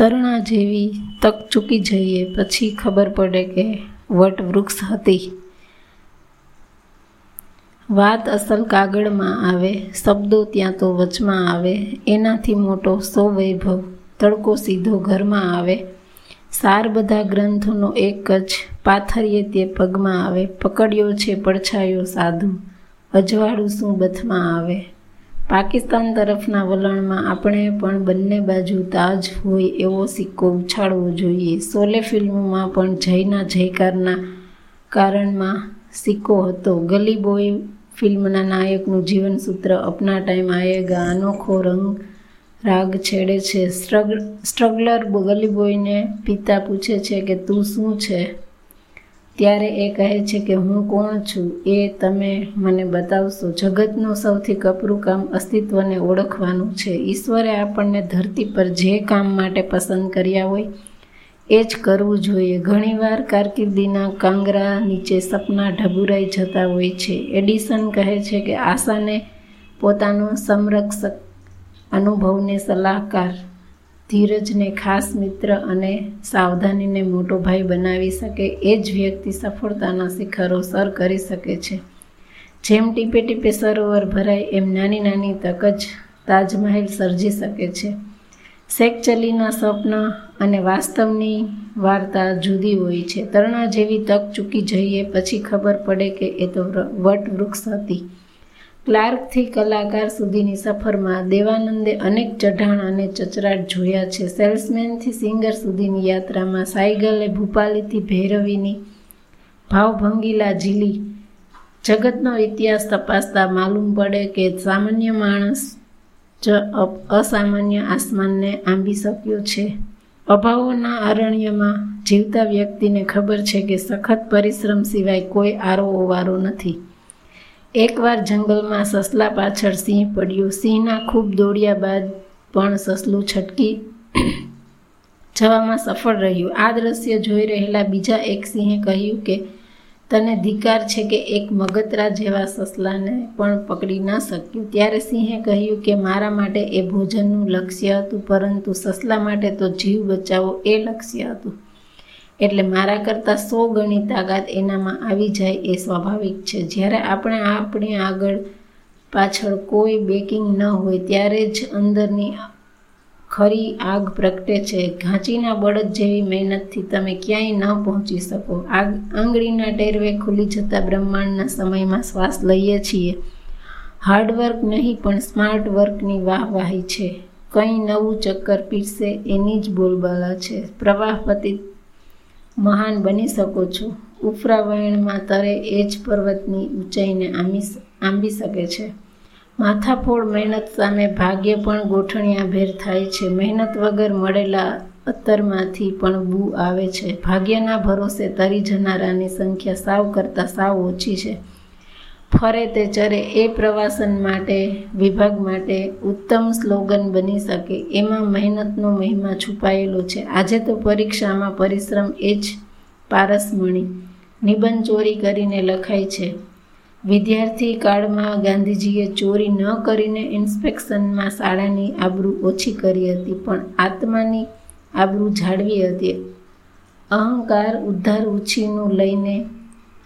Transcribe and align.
તરણા 0.00 0.38
જેવી 0.38 0.94
તક 1.22 1.48
ચૂકી 1.50 1.80
જઈએ, 1.80 2.34
પછી 2.34 2.70
ખબર 2.70 3.08
પડે 3.08 3.44
કે 3.44 3.82
વટ 4.10 4.42
વૃક્ષ 4.42 4.84
હતી. 4.90 5.32
વાત 7.90 8.28
અસલ 8.28 8.62
કાગળમાં 8.62 9.50
આવે, 9.50 9.90
શબ્દો 10.04 10.44
ત્યાં 10.44 10.72
તો 10.72 10.92
વચમાં 10.92 11.52
આવે, 11.52 12.00
એનાથી 12.06 12.54
મોટો 12.54 13.00
સો 13.00 13.28
વૈભવ 13.28 13.82
તડકો 14.20 14.54
સીધો 14.54 14.98
ઘરમાં 14.98 15.56
આવે. 15.56 15.84
સાર 16.52 16.88
બધા 16.88 17.22
ગ્રંથોનો 17.22 17.92
એક 17.96 18.32
જ, 18.32 18.52
પાથરીએ 18.84 19.42
તે 19.42 19.66
પગમાં 19.66 20.26
આવે. 20.26 20.46
પકડ્યો 20.46 21.12
છે, 21.12 21.34
પડછાયો 21.34 22.04
સાધુ, 22.04 22.50
અજવાળું 23.12 23.68
શું 23.68 23.98
બથમાં 23.98 24.56
આવે. 24.56 24.84
પાકિસ્તાન 25.50 26.14
તરફના 26.14 26.64
વલણમાં 26.64 27.30
આપણે 27.30 27.70
પણ 27.80 28.04
બંને 28.04 28.40
બાજુ 28.40 28.82
તાજ 28.82 29.28
હોય 29.44 29.64
એવો 29.64 30.06
સિક્કો 30.06 30.50
ઉછાળવો 30.50 31.10
જોઈએ. 31.10 31.58
સોલે 31.58 32.00
ફિલ્મમાં 32.00 32.68
પણ 32.68 32.94
જયના 32.94 33.42
જયકારના 33.42 34.16
કારણમાં 34.88 35.70
સિક્કો 35.92 36.42
હતો. 36.42 36.78
ગલી 36.78 37.16
બોય 37.16 37.58
ફિલ્મના 37.96 38.42
નાયકનું 38.42 39.04
જીવનસૂત્ર 39.04 39.74
અપના 39.76 40.20
ટાઈમ 40.20 40.52
આયેગા. 40.52 41.04
અનોખો 41.04 41.60
રંગ, 41.60 42.00
રાગ 42.64 42.96
છેડે 42.96 43.40
છે. 43.40 43.68
સ્ટ્રગ, 43.68 44.10
સ્ટ્રગલર 44.44 45.04
ગલી 45.04 45.46
બોયને 45.46 46.08
પિતા 46.26 46.58
પૂછે 46.58 46.98
છે 46.98 47.20
કે 47.20 47.36
તું 47.36 47.64
શું 47.64 47.98
છે? 47.98 48.49
ત્યારે 49.40 49.68
એ 49.84 49.88
કહે 49.92 50.20
છે 50.24 50.38
કે 50.38 50.54
હું 50.54 50.88
કોણ 50.90 51.20
છું 51.20 51.46
એ 51.66 51.88
તમે 52.00 52.48
મને 52.56 52.84
બતાવશો. 52.84 53.52
જગતનું 53.52 54.14
સૌથી 54.14 54.54
કપરું 54.54 55.00
કામ 55.00 55.26
અસ્તિત્વને 55.26 55.96
ઓળખવાનું 55.96 56.74
છે. 56.74 56.90
ઈશ્વરે 56.90 57.56
આપણને 57.56 58.02
ધરતી 58.02 58.44
પર 58.44 58.68
જે 58.68 58.98
કામ 58.98 59.36
માટે 59.36 59.62
પસંદ 59.62 60.10
કર્યા 60.10 60.46
હોય 60.46 60.66
એ 61.50 61.62
જ 61.62 61.76
કરવું 61.80 62.18
જોઈએ. 62.18 62.58
ઘણીવાર 62.58 63.20
કારકિર્દીના 63.22 64.10
કાંગરા 64.18 64.80
નીચે 64.80 65.20
સપના 65.20 65.70
ઢબુરાઈ 65.70 66.30
જતા 66.36 66.66
હોય 66.66 66.90
છે. 66.90 67.16
એડિસન 67.32 67.90
કહે 67.90 68.22
છે 68.22 68.40
કે 68.40 68.56
આશાને 68.56 69.16
પોતાનો 69.80 70.28
સંરક્ષક 70.46 71.12
અનુભવને 71.92 72.58
સલાહકાર 72.58 73.32
ધીરજને 74.10 74.70
ખાસ 74.70 75.16
મિત્ર 75.16 75.54
અને 75.54 76.12
સાવધાનીને 76.24 77.02
મોટો 77.02 77.38
ભાઈ 77.38 77.62
બનાવી 77.62 78.10
શકે 78.10 78.46
એ 78.62 78.82
જ 78.82 78.92
વ્યક્તિ 78.92 79.30
સફળતાના 79.30 80.08
શિખરો 80.08 80.60
સર 80.60 80.90
કરી 80.90 81.18
શકે 81.18 81.56
છે. 81.56 81.80
જેમ 82.64 82.92
ટીપે 82.92 83.20
ટીપે 83.22 83.50
સરોવર 83.50 84.04
ભરાય, 84.04 84.40
એમ 84.40 84.72
નાની 84.74 85.00
નાની 85.00 85.34
તક 85.34 85.64
જ 85.64 85.86
તાજમહેલ 86.26 86.86
સર્જી 86.86 87.30
શકે 87.30 87.68
છે. 87.68 87.94
શેખ 88.76 89.00
ચલીના 89.02 89.50
સ્વપ્ન 89.50 89.94
અને 90.40 90.58
વાસ્તવની 90.58 91.46
વાર્તા 91.76 92.34
જુદી 92.34 92.74
હોય 92.74 93.02
છે. 93.02 93.24
તરણા 93.24 93.66
જેવી 93.66 94.04
તક 94.04 94.32
ચૂકી 94.36 94.62
જઈએ, 94.62 95.02
પછી 95.02 95.38
ખબર 95.38 95.76
પડે 95.86 96.10
કે 96.10 96.26
એ 96.26 96.46
તો 96.46 96.64
વટ 96.98 97.32
વૃક્ષ 97.32 97.68
હતી. 97.68 98.02
ક્લાર્કથી 98.86 99.50
કલાકાર 99.54 100.08
સુધીની 100.08 100.60
સફરમાં 100.60 101.26
દેવાનંદે 101.32 101.92
અનેક 102.08 102.30
ચઢાણ 102.38 102.80
અને 102.80 103.06
ચચરાટ 103.18 103.62
જોયા 103.72 104.08
છે. 104.14 104.24
સેલ્સમેનથી 104.28 105.12
સિંગર 105.12 105.52
સુધીની 105.54 106.08
યાત્રામાં 106.08 106.64
સાયગલે 106.64 107.28
ભૂપાલીથી 107.28 108.00
ભૈરવીની 108.10 108.78
ભાવભંગીલા 109.70 110.54
ઝીલી, 110.62 110.96
જગતનો 111.84 112.32
ઇતિહાસ 112.46 112.88
તપાસતા 112.90 113.46
માલુમ 113.58 113.94
પડે 113.94 114.24
કે 114.34 114.48
સામાન્ય 114.64 115.12
માણસ 115.12 115.62
જ 116.42 116.46
અસામાન્ય 117.20 117.80
આસમાનને 117.86 118.52
આંબી 118.56 118.98
શક્યો 119.04 119.40
છે. 119.44 119.66
અભાવોના 120.28 120.98
અરણ્યમાં 121.10 121.78
જીવતા 122.08 122.50
વ્યક્તિને 122.54 123.02
ખબર 123.04 123.40
છે 123.42 123.60
કે 123.68 123.76
સખત 123.78 124.20
પરિશ્રમ 124.30 124.82
સિવાય 124.92 125.32
કોઈ 125.34 125.58
આરો 125.70 125.86
ઓવારો 126.02 126.36
નથી. 126.38 126.78
એકવાર 127.74 128.24
જંગલમાં 128.24 128.84
સસલા 128.84 129.28
પાછળ 129.28 129.72
સિંહ 129.72 130.14
પડ્યું. 130.14 130.50
સિંહના 130.50 130.98
ખૂબ 131.06 131.34
દોડ્યા 131.34 131.74
બાદ 131.74 132.02
પણ 132.52 132.76
સસલું 132.76 133.26
છટકી 133.26 133.80
જવામાં 135.36 135.78
સફળ 135.78 136.16
રહ્યું. 136.16 136.56
આ 136.56 136.72
દ્રશ્ય 136.72 137.18
જોઈ 137.18 137.46
રહેલા 137.46 137.82
બીજા 137.82 138.16
એક 138.16 138.46
સિંહે 138.46 138.82
કહ્યું 138.82 139.20
કે, 139.20 139.42
તને 140.10 140.36
ધિકાર 140.36 140.80
છે 140.80 141.04
કે 141.04 141.16
એક 141.16 141.52
મગતરા 141.52 142.08
જેવા 142.08 142.44
સસલાને 142.44 143.28
પણ 143.36 143.66
પકડી 143.66 143.98
ન 143.98 144.18
શક્યું. 144.18 144.70
ત્યારે 144.72 144.98
સિંહે 144.98 145.40
કહ્યું 145.40 145.82
કે, 145.82 145.94
મારા 145.94 146.30
માટે 146.30 146.60
એ 146.60 146.88
ભોજનનું 146.88 147.50
લક્ષ્ય 147.50 147.92
હતું, 147.92 148.26
પરંતુ 148.26 148.72
સસલા 148.72 149.20
માટે 149.20 149.50
તો 149.50 149.68
જીવ 149.68 150.06
બચાવવો 150.06 150.62
એ 150.66 150.84
લક્ષ્ય 150.84 151.22
હતું. 151.22 151.58
એટલે 152.40 152.62
મારા 152.62 153.02
કરતાં 153.02 153.36
સો 153.36 153.68
ગણી 153.68 154.06
તાકાત 154.06 154.46
એનામાં 154.48 155.08
આવી 155.10 155.28
જાય 155.28 155.52
એ 155.52 155.76
સ્વાભાવિક 155.76 156.42
છે. 156.42 156.62
જ્યારે 156.62 156.98
આપણે 156.98 157.40
આપણે 157.40 157.96
આગળ 157.96 158.38
પાછળ 159.12 159.56
કોઈ 159.56 159.98
બેકિંગ 159.98 160.58
ન 160.58 160.62
હોય, 160.62 160.98
ત્યારે 160.98 161.46
જ 161.46 161.70
અંદરની 161.72 162.32
ખરી 163.30 163.76
આગ 163.76 164.08
પ્રગટે 164.08 164.64
છે. 164.64 164.88
ઘાંચીના 164.88 165.54
બળદ 165.54 165.92
જેવી 165.92 166.22
મહેનતથી 166.22 166.82
તમે 166.82 167.14
ક્યાંય 167.14 167.52
ન 167.52 167.82
પહોંચી 167.84 168.18
શકો. 168.18 168.64
આગ 168.70 168.94
આંગળીના 169.14 169.76
ટેરવે 169.76 170.18
ખુલી 170.18 170.46
જતા 170.46 170.80
બ્રહ્માંડના 170.80 171.46
સમયમાં 171.46 172.02
શ્વાસ 172.02 172.44
લઈએ 172.44 172.78
છીએ. 172.78 173.14
હાર્ડવર્ક 174.06 174.64
નહીં, 174.64 174.98
પણ 175.02 175.18
સ્માર્ટ 175.18 175.68
વર્કની 175.68 176.20
વાહવાહી 176.20 176.82
છે. 176.82 177.20
કંઈ 177.50 177.78
નવું 177.78 178.20
ચક્કર 178.20 178.62
પીરશે 178.62 179.20
એની 179.26 179.60
જ 179.60 179.70
બોલબાલા 179.70 180.34
છે. 180.34 180.66
પ્રવાહ 180.78 181.18
પતિત 181.24 181.69
મહાન 182.58 183.02
બની 183.02 183.28
શકો 183.28 183.64
છો. 183.64 183.96
ઉફરા 184.22 184.62
તરે 185.28 185.60
એ 185.60 185.88
જ 185.88 185.98
પર્વતની 186.04 186.68
ઊંચાઈને 186.68 187.32
આંબી 187.32 187.60
આંબી 188.02 188.30
શકે 188.30 188.66
છે. 188.66 188.92
માથાફોડ 189.60 190.26
મહેનત 190.26 190.62
સામે 190.76 191.06
ભાગ્ય 191.06 191.54
પણ 191.54 191.82
ગોઠણિયાભેર 191.82 192.70
થાય 192.84 193.06
છે. 193.06 193.28
મહેનત 193.28 193.76
વગર 193.76 194.12
મળેલા 194.12 194.80
અત્તરમાંથી 195.06 195.90
પણ 195.90 196.24
બૂ 196.24 196.48
આવે 196.48 196.88
છે. 196.88 197.20
ભાગ્યના 197.20 197.76
ભરોસે 197.76 198.28
તરી 198.28 198.60
જનારાની 198.60 199.28
સંખ્યા 199.28 199.74
સાવ 199.74 200.12
કરતાં 200.12 200.46
સાવ 200.46 200.78
ઓછી 200.78 201.16
છે. 201.16 201.36
ફરે 202.40 202.66
તે 202.66 202.86
ચરે 202.86 203.18
એ 203.18 203.48
પ્રવાસન 203.48 204.22
માટે, 204.22 204.76
વિભાગ 204.96 205.40
માટે 205.40 205.90
ઉત્તમ 205.90 206.50
સ્લોગન 206.50 207.12
બની 207.12 207.38
શકે. 207.38 207.86
એમાં 207.90 208.32
મહેનતનો 208.32 208.90
મહિમા 208.90 209.34
છુપાયેલો 209.34 210.02
છે. 210.02 210.22
આજે 210.22 210.58
તો 210.58 210.76
પરીક્ષામાં 210.76 211.56
પરિશ્રમ 211.56 212.12
એ 212.20 212.34
જ 212.34 212.44
પારસમણી. 213.10 213.86
નિબંધ 214.44 214.84
ચોરી 214.84 215.14
કરીને 215.14 215.62
લખાય 215.62 216.04
છે. 216.04 216.34
વિદ્યાર્થી 217.04 217.74
કાળમાં 217.74 218.42
ગાંધીજીએ 218.42 219.06
ચોરી 219.06 219.48
ન 219.48 219.74
કરીને 219.74 220.20
ઇન્સ્પેક્શનમાં 220.20 221.30
શાળાની 221.30 221.92
આબરૂ 221.92 222.34
ઓછી 222.42 222.72
કરી 222.72 223.14
હતી, 223.14 223.32
પણ 223.32 223.58
આત્માની 223.78 224.46
આબરૂ 224.94 225.28
જાળવી 225.28 225.88
હતી. 225.88 226.12
અહંકાર 227.10 227.84
ઉદ્ધાર 227.84 228.26
ઉછીનું 228.26 228.92
લઈને 228.92 229.46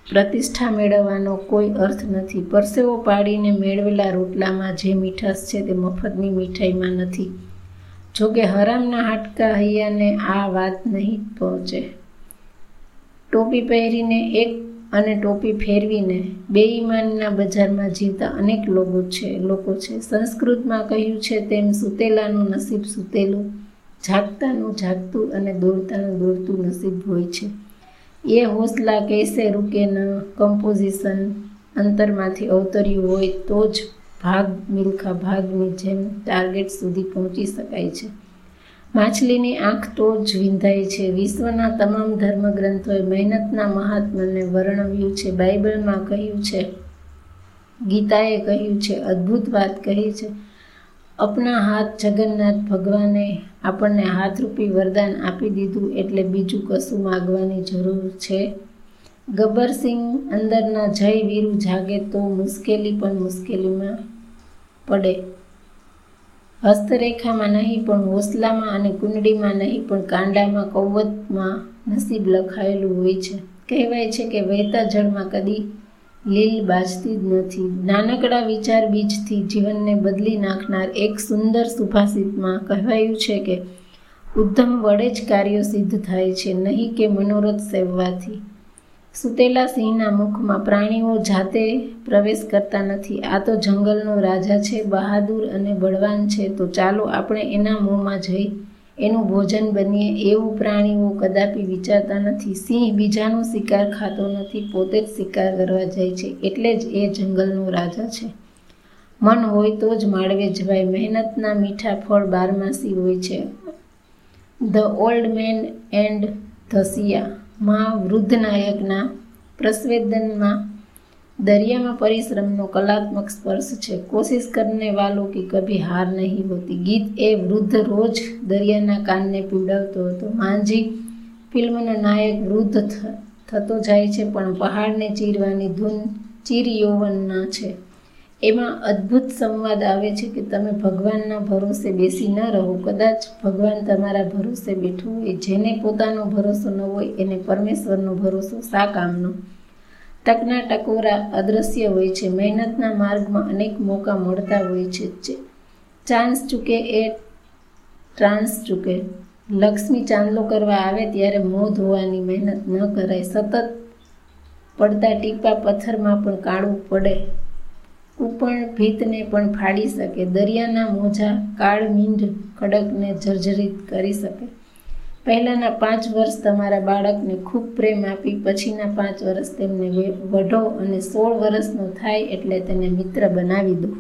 પ્રતિષ્ઠા 0.09 0.71
મેળવવાનો 0.71 1.37
કોઈ 1.37 1.71
અર્થ 1.71 2.03
નથી. 2.05 2.41
પરસેવો 2.41 2.97
પાડીને 2.97 3.51
મેળવેલા 3.53 4.11
રોટલામાં 4.11 4.77
જે 4.77 4.95
મીઠાશ 4.95 5.45
છે 5.47 5.63
તે 5.63 5.73
મફતની 5.75 6.31
મીઠાઈમાં 6.31 6.93
નથી. 6.93 7.31
જોકે 8.15 8.43
હરામના 8.43 9.03
હાટકા 9.03 9.55
હૈયાને 9.55 10.19
આ 10.29 10.53
વાત 10.53 10.87
નહીં 10.87 11.25
પહોંચે. 11.39 11.81
ટોપી 13.33 13.63
પહેરીને 13.63 14.21
એક 14.35 14.53
અને 14.93 15.15
ટોપી 15.17 15.53
ફેરવીને 15.53 16.19
બેઈમાનના 16.51 17.31
બજારમાં 17.31 17.91
જીવતા 17.91 18.29
અનેક 18.29 18.69
લોકો 18.69 19.03
છે 19.03 19.39
લોકો 19.39 19.75
છે. 19.75 20.01
સંસ્કૃતમાં 20.01 20.89
કહ્યું 20.89 21.21
છે 21.21 21.41
તેમ 21.41 21.73
સુતેલાનું 21.73 22.49
નસીબ 22.51 22.85
સુતેલું, 22.85 23.47
જાગતાનું 24.03 24.75
જાગતું 24.75 25.33
અને 25.33 25.53
દોડતાનું 25.53 26.19
દોડતું 26.19 26.67
નસીબ 26.67 26.97
હોય 27.09 27.27
છે. 27.27 27.47
એ 28.25 28.45
હોસલા 28.45 29.01
કૈસે 29.01 29.51
રૂકે 29.51 29.87
ન? 29.87 30.19
કમ્પોઝિશન 30.19 31.33
અંતરમાંથી 31.77 32.47
અવતર્યું 32.47 33.11
હોય 33.11 33.29
તો 33.29 33.67
જ 33.67 33.83
ભાગ 34.25 34.47
મિલ્ખા 34.71 35.13
ભાગની 35.13 35.71
જેમ 35.71 36.09
ટાર્ગેટ 36.09 36.69
સુધી 36.69 37.03
પહોંચી 37.03 37.47
શકાય 37.47 37.91
છે. 37.91 38.07
માછલીની 38.95 39.57
આંખ 39.57 39.87
તો 39.97 40.25
જ 40.25 40.37
વિંધાય 40.37 40.85
છે. 40.85 41.11
વિશ્વના 41.11 41.77
તમામ 41.77 42.15
ધર્મગ્રંથોએ 42.15 43.01
મહેનતના 43.03 43.67
મહાત્માને 43.69 44.43
વર્ણવ્યું 44.43 45.17
છે. 45.17 45.31
બાઇબલમાં 45.31 46.07
કહ્યું 46.07 46.43
છે, 46.43 46.67
ગીતાએ 47.87 48.41
કહ્યું 48.41 48.81
છે, 48.81 48.95
અદ્ભુત 48.95 49.49
વાત 49.49 49.85
કહી 49.85 50.13
છે. 50.13 50.29
અપના 51.19 51.59
હાથ 51.59 52.07
જગન્નાથ 52.07 52.55
ભગવાને 52.55 53.43
આપણને 53.65 54.03
હાથરૂપી 54.03 54.69
વરદાન 54.69 55.13
આપી 55.25 55.51
દીધું 55.51 55.97
એટલે 55.97 56.23
બીજું 56.23 56.63
કશું 56.69 57.03
માગવાની 57.03 57.63
જરૂર 57.63 58.09
છે? 58.09 58.53
ગબ્બરસિંહ 59.29 60.31
અંદરના 60.33 60.87
જય 60.87 61.07
વીરુ 61.07 61.53
જાગે 61.53 61.99
તો 61.99 62.19
મુશ્કેલી 62.19 62.93
પણ 62.93 63.15
મુશ્કેલીમાં 63.15 63.99
પડે. 64.89 65.15
હસ્તરેખામાં 66.65 67.49
નહીં 67.49 67.85
પણ 67.85 68.05
હોસલામાં 68.05 68.71
અને 68.71 68.91
કુંડળીમાં 68.91 69.57
નહીં 69.57 69.89
પણ 69.89 70.01
કાંડામાં, 70.01 70.71
કૌવતમાં 70.71 71.61
નસીબ 71.89 72.29
લખાયેલું 72.29 72.97
હોય 72.97 73.15
છે. 73.15 73.39
કહેવાય 73.69 74.11
છે 74.11 74.29
કે 74.29 74.41
વહેતા 74.41 74.85
જળમાં 74.85 75.29
કદી 75.29 75.63
લીલ 76.27 76.67
બાજતી 76.67 77.17
જ 77.17 77.25
નથી. 77.25 77.81
નાનકડા 77.85 78.47
વિચાર 78.47 78.89
બીજથી 78.89 79.43
જીવનને 79.43 79.95
બદલી 79.95 80.37
નાખનાર 80.37 80.89
એક 80.97 81.19
સુંદર 81.19 81.65
સુભાષિતમાં 81.65 82.59
કહેવાયું 82.59 83.17
છે 83.17 83.39
કે, 83.39 83.63
ઉદ્ધમ 84.37 84.83
વડે 84.83 85.11
જ 85.11 85.29
કાર્યો 85.29 85.63
સિદ્ધ 85.63 86.05
થાય 86.05 86.33
છે, 86.33 86.55
નહીં 86.55 86.95
કે 86.95 87.09
મનોરથ 87.09 87.57
સેવવાથી. 87.57 88.43
સુતેલા 89.15 89.67
સિંહના 89.67 90.11
મુખમાં 90.11 90.65
પ્રાણીઓ 90.65 91.17
જાતે 91.17 91.79
પ્રવેશ 91.87 92.43
કરતા 92.51 92.83
નથી. 92.83 93.21
આ 93.21 93.39
તો 93.39 93.57
જંગલનો 93.57 94.21
રાજા 94.21 94.59
છે, 94.59 94.83
બહાદુર 94.83 95.47
અને 95.47 95.73
બળવાન 95.73 96.29
છે. 96.29 96.49
તો 96.49 96.67
ચાલો 96.67 97.05
આપણે 97.05 97.55
એના 97.55 97.79
મોંમાં 97.81 98.21
જઈ 98.21 98.64
એનું 98.99 99.29
ભોજન 99.29 99.71
બનીએ 99.71 100.31
એવું 100.31 100.59
પ્રાણીઓ 100.59 101.09
કદાપી 101.09 101.63
વિચારતા 101.63 102.19
નથી. 102.19 102.55
સિંહ 102.55 102.95
બીજાનો 102.95 103.43
શિકાર 103.43 103.91
ખાતો 103.91 104.29
નથી, 104.29 104.69
પોતે 104.73 105.03
જ 105.03 105.09
શિકાર 105.09 105.57
કરવા 105.57 105.85
જાય 105.85 106.11
છે. 106.11 106.37
એટલે 106.43 106.77
જ 106.77 106.85
એ 106.85 107.13
જંગલનો 107.13 107.71
રાજા 107.71 108.09
છે. 108.09 108.27
મન 109.23 109.39
હોય 109.39 109.77
તો 109.77 109.95
જ 109.95 110.05
માળવે 110.05 110.53
જવાય. 110.53 110.85
મહેનતના 110.85 111.55
મીઠા 111.55 111.95
ફળ 111.95 112.27
બારમાસી 112.27 112.95
હોય 112.95 113.21
છે. 113.21 113.47
The 114.63 114.77
old 114.77 115.35
man 115.35 115.67
and 115.93 116.29
the sea 116.71 117.31
માં 117.63 118.05
વૃદ્ધ 118.05 118.35
નાયકના 118.35 119.11
પ્રસ્વેદનમાં 119.59 120.74
દરિયામાં 121.41 121.97
પરિશ્રમનો 121.97 122.67
કલાત્મક 122.67 123.29
સ્પર્શ 123.31 123.65
છે. 123.65 123.99
કોશિશ 123.99 124.49
કરને 124.55 124.91
વાલો 124.91 125.25
કે 125.25 125.43
કભી 125.43 125.79
હાર 125.79 126.07
નહીં 126.07 126.49
હોતી. 126.49 126.79
ગીત 126.79 127.03
એ 127.19 127.35
વૃદ્ધ 127.35 127.77
રોજ 127.77 128.21
દરિયાના 128.47 128.99
કાનને 128.99 129.41
પીવડાવતો 129.41 130.07
હતો. 130.07 130.27
માંજી 130.35 130.91
ફિલ્મનો 131.53 132.01
નાયક 132.03 132.43
વૃદ્ધ 132.43 132.91
થતો 133.49 133.79
જાય 133.79 134.09
છે, 134.09 134.31
પણ 134.31 134.55
પહાડને 134.55 135.09
ચીરવાની 135.09 135.69
ધૂન 135.69 136.03
ચીર 136.47 136.69
યૌવનના 136.69 137.45
છે. 137.45 137.75
એમાં 138.43 138.83
અદ્ભુત 138.83 139.23
સંવાદ 139.23 139.83
આવે 139.83 140.11
છે 140.11 140.29
કે 140.29 140.43
તમે 140.43 140.71
ભગવાનના 140.71 141.39
ભરોસે 141.39 141.91
બેસી 141.91 142.29
ન 142.29 142.41
રહો. 142.53 142.75
કદાચ 142.85 143.25
ભગવાન 143.45 143.85
તમારા 143.87 144.25
ભરોસે 144.25 144.75
બેઠું 144.75 145.21
હોય. 145.21 145.37
જેને 145.37 145.81
પોતાનો 145.83 146.25
ભરોસો 146.25 146.71
ન 146.71 146.81
હોય, 146.81 147.09
એને 147.19 147.37
પરમેશ્વરનો 147.37 148.15
ભરોસો 148.15 148.61
સા 148.61 148.87
કામનો? 148.87 149.33
તકના 150.27 150.61
ટકોરા 150.61 151.21
અદ્રશ્ય 151.35 151.87
હોય 151.87 152.09
છે. 152.09 152.29
મહેનતના 152.29 152.95
માર્ગમાં 152.95 153.49
અનેક 153.49 153.75
મોકા 153.81 154.17
મળતા 154.17 154.63
હોય 154.69 154.85
છે 154.85 155.37
ચાન્સ 156.07 156.47
ચૂકે 156.51 156.79
એ 157.01 157.03
ટ્રાન્સ 158.17 158.65
ચૂકે. 158.67 158.97
લક્ષ્મી 159.51 160.05
ચાંદલો 160.05 160.43
કરવા 160.43 160.81
આવે 160.89 161.05
ત્યારે 161.13 161.39
મોં 161.39 161.73
ધોવાની 161.73 162.21
મહેનત 162.21 162.69
ન 162.69 162.95
કરાય. 162.95 163.23
સતત 163.23 163.55
પડતા 164.79 165.15
ટીપા 165.19 165.55
પથ્થરમાં 165.55 166.23
પણ 166.25 166.37
કાળું 166.37 166.89
પડે. 166.89 167.15
કૂપણ 168.19 168.67
ભીતને 168.75 169.21
પણ 169.23 169.53
ફાડી 169.53 169.87
શકે. 169.87 170.25
દરિયાના 170.25 170.89
મોજા 170.89 171.35
કાળ 171.59 171.83
મીંઢ 171.91 172.25
ખડકને 172.59 173.15
જર્જરિત 173.25 173.75
કરી 173.91 174.13
શકે. 174.13 174.47
પહેલાંના 175.27 175.77
પાંચ 175.83 176.07
વર્ષ 176.15 176.35
તમારા 176.41 176.81
બાળકને 176.81 177.35
ખૂબ 177.45 177.69
પ્રેમ 177.77 178.01
આપી, 178.05 178.35
પછીના 178.45 178.89
પાંચ 178.99 179.19
વર્ષ 179.23 179.51
તેમને 179.59 179.87
વઢો 180.33 180.61
અને 180.81 180.99
સોળ 181.03 181.35
વર્ષનો 181.43 181.87
થાય 182.01 182.27
એટલે 182.35 182.59
તેને 182.61 182.89
મિત્ર 182.99 183.25
બનાવી 183.29 183.79
દો. 183.85 183.91